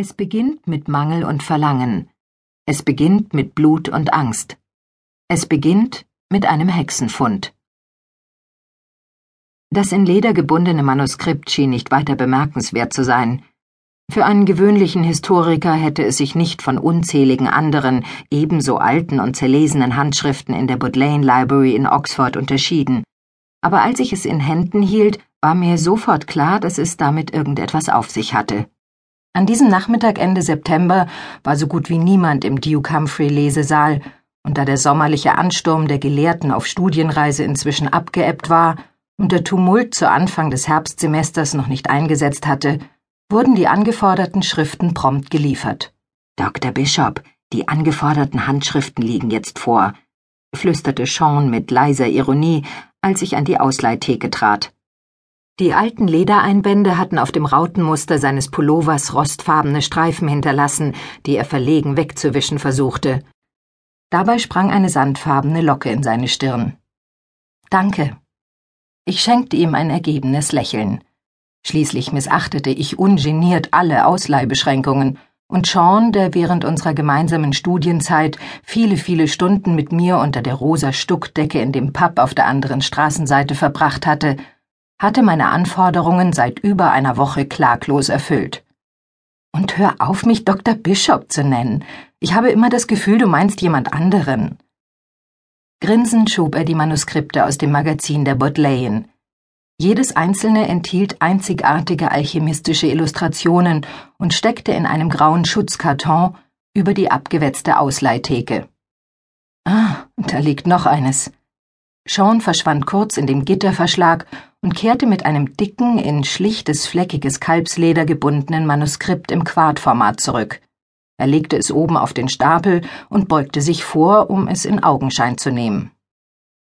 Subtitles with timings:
[0.00, 2.08] Es beginnt mit Mangel und Verlangen.
[2.66, 4.56] Es beginnt mit Blut und Angst.
[5.26, 7.52] Es beginnt mit einem Hexenfund.
[9.70, 13.42] Das in Leder gebundene Manuskript schien nicht weiter bemerkenswert zu sein.
[14.08, 19.96] Für einen gewöhnlichen Historiker hätte es sich nicht von unzähligen anderen, ebenso alten und zerlesenen
[19.96, 23.02] Handschriften in der Bodleian Library in Oxford unterschieden.
[23.62, 27.88] Aber als ich es in Händen hielt, war mir sofort klar, dass es damit irgendetwas
[27.88, 28.68] auf sich hatte.
[29.38, 31.06] An diesem Nachmittag Ende September
[31.44, 34.00] war so gut wie niemand im Duke Humphrey Lesesaal,
[34.42, 38.74] und da der sommerliche Ansturm der Gelehrten auf Studienreise inzwischen abgeebbt war
[39.16, 42.80] und der Tumult zu Anfang des Herbstsemesters noch nicht eingesetzt hatte,
[43.30, 45.94] wurden die angeforderten Schriften prompt geliefert.
[46.34, 46.72] Dr.
[46.72, 49.92] Bishop, die angeforderten Handschriften liegen jetzt vor,
[50.52, 52.64] flüsterte Sean mit leiser Ironie,
[53.02, 54.72] als ich an die Ausleihtheke trat.
[55.60, 60.94] Die alten Ledereinbände hatten auf dem Rautenmuster seines Pullovers rostfarbene Streifen hinterlassen,
[61.26, 63.24] die er verlegen wegzuwischen versuchte.
[64.10, 66.76] Dabei sprang eine sandfarbene Locke in seine Stirn.
[67.70, 68.16] Danke.
[69.04, 71.02] Ich schenkte ihm ein ergebenes Lächeln.
[71.66, 75.18] Schließlich missachtete ich ungeniert alle Ausleihbeschränkungen,
[75.50, 80.92] und Sean, der während unserer gemeinsamen Studienzeit viele, viele Stunden mit mir unter der rosa
[80.92, 84.36] Stuckdecke in dem Pub auf der anderen Straßenseite verbracht hatte,
[84.98, 88.64] hatte meine Anforderungen seit über einer Woche klaglos erfüllt.
[89.52, 90.74] Und hör auf, mich Dr.
[90.74, 91.84] Bishop zu nennen.
[92.20, 94.58] Ich habe immer das Gefühl, du meinst jemand anderen.
[95.80, 99.08] Grinsend schob er die Manuskripte aus dem Magazin der Bodleian.
[99.80, 103.86] Jedes einzelne enthielt einzigartige alchemistische Illustrationen
[104.18, 106.36] und steckte in einem grauen Schutzkarton
[106.74, 108.68] über die abgewetzte Ausleihtheke.
[109.64, 111.30] Ah, da liegt noch eines.
[112.08, 114.26] Sean verschwand kurz in dem Gitterverschlag
[114.62, 120.60] und kehrte mit einem dicken, in schlichtes, fleckiges Kalbsleder gebundenen Manuskript im Quartformat zurück.
[121.20, 125.36] Er legte es oben auf den Stapel und beugte sich vor, um es in Augenschein
[125.36, 125.90] zu nehmen.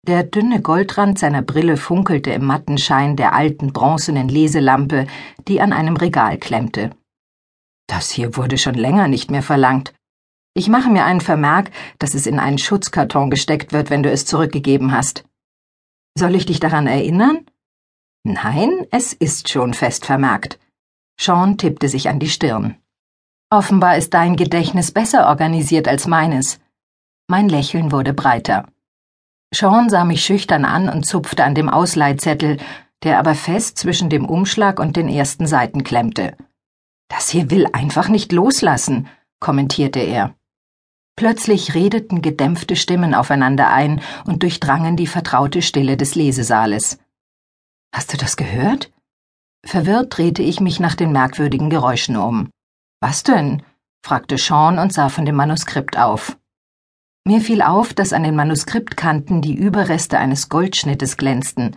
[0.06, 5.06] Der dünne Goldrand seiner Brille funkelte im matten Schein der alten bronzenen Leselampe,
[5.46, 6.90] die an einem Regal klemmte.
[7.86, 9.92] Das hier wurde schon länger nicht mehr verlangt.
[10.54, 14.24] Ich mache mir einen Vermerk, dass es in einen Schutzkarton gesteckt wird, wenn du es
[14.24, 15.24] zurückgegeben hast.
[16.18, 17.46] Soll ich dich daran erinnern?
[18.22, 20.58] Nein, es ist schon fest vermerkt.
[21.18, 22.76] Sean tippte sich an die Stirn.
[23.50, 26.60] Offenbar ist dein Gedächtnis besser organisiert als meines.
[27.28, 28.66] Mein Lächeln wurde breiter.
[29.54, 32.58] Sean sah mich schüchtern an und zupfte an dem Ausleihzettel,
[33.02, 36.36] der aber fest zwischen dem Umschlag und den ersten Seiten klemmte.
[37.08, 39.08] Das hier will einfach nicht loslassen,
[39.40, 40.34] kommentierte er.
[41.16, 46.98] Plötzlich redeten gedämpfte Stimmen aufeinander ein und durchdrangen die vertraute Stille des Lesesaales.
[47.92, 48.92] Hast du das gehört?
[49.64, 52.50] Verwirrt drehte ich mich nach den merkwürdigen Geräuschen um.
[53.00, 53.62] Was denn?
[54.04, 56.38] fragte Sean und sah von dem Manuskript auf.
[57.26, 61.76] Mir fiel auf, dass an den Manuskriptkanten die Überreste eines Goldschnittes glänzten,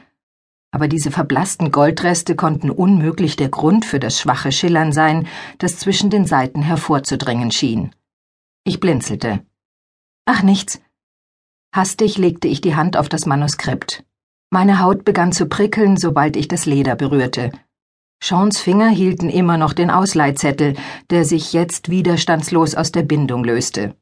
[0.73, 5.27] aber diese verblassten Goldreste konnten unmöglich der Grund für das schwache Schillern sein,
[5.59, 7.93] das zwischen den Seiten hervorzudringen schien.
[8.63, 9.45] Ich blinzelte.
[10.25, 10.81] Ach nichts.
[11.75, 14.03] Hastig legte ich die Hand auf das Manuskript.
[14.53, 17.51] Meine Haut begann zu prickeln, sobald ich das Leder berührte.
[18.23, 20.75] Seans Finger hielten immer noch den Ausleihzettel,
[21.09, 23.95] der sich jetzt widerstandslos aus der Bindung löste.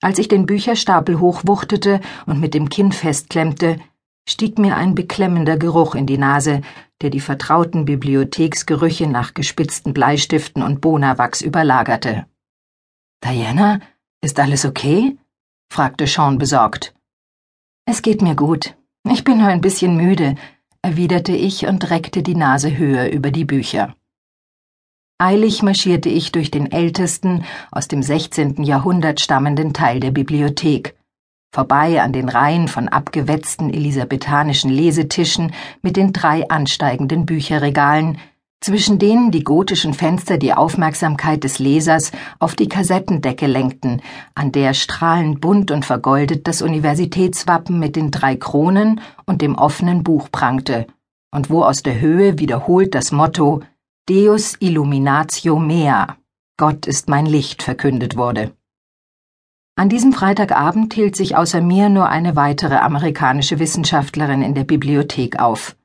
[0.00, 3.80] Als ich den Bücherstapel hochwuchtete und mit dem Kinn festklemmte,
[4.24, 6.60] stieg mir ein beklemmender Geruch in die Nase,
[7.00, 12.26] der die vertrauten Bibliotheksgerüche nach gespitzten Bleistiften und Bonawachs überlagerte.
[13.24, 13.80] Diana,
[14.20, 15.18] ist alles okay?
[15.72, 16.94] fragte Sean besorgt.
[17.84, 18.76] Es geht mir gut.
[19.10, 20.36] Ich bin nur ein bisschen müde,
[20.80, 23.94] erwiderte ich und reckte die Nase höher über die Bücher.
[25.18, 28.62] Eilig marschierte ich durch den ältesten, aus dem 16.
[28.62, 30.96] Jahrhundert stammenden Teil der Bibliothek,
[31.52, 35.52] vorbei an den Reihen von abgewetzten elisabethanischen Lesetischen
[35.82, 38.18] mit den drei ansteigenden Bücherregalen,
[38.62, 44.00] zwischen denen die gotischen Fenster die Aufmerksamkeit des Lesers auf die Kassettendecke lenkten,
[44.34, 50.04] an der strahlend bunt und vergoldet das Universitätswappen mit den drei Kronen und dem offenen
[50.04, 50.86] Buch prangte,
[51.30, 53.60] und wo aus der Höhe wiederholt das Motto
[54.08, 56.16] Deus illuminatio mea,
[56.56, 58.52] Gott ist mein Licht verkündet wurde.
[59.74, 65.40] An diesem Freitagabend hielt sich außer mir nur eine weitere amerikanische Wissenschaftlerin in der Bibliothek
[65.40, 65.76] auf.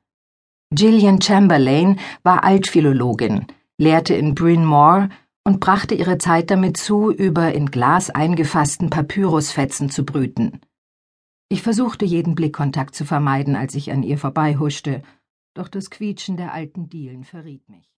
[0.70, 3.46] Gillian Chamberlain war Altphilologin,
[3.78, 5.08] lehrte in Bryn Mawr
[5.42, 10.60] und brachte ihre Zeit damit zu, über in Glas eingefassten Papyrusfetzen zu brüten.
[11.48, 15.02] Ich versuchte jeden Blickkontakt zu vermeiden, als ich an ihr vorbeihuschte,
[15.54, 17.90] doch das Quietschen der alten Dielen verriet mich.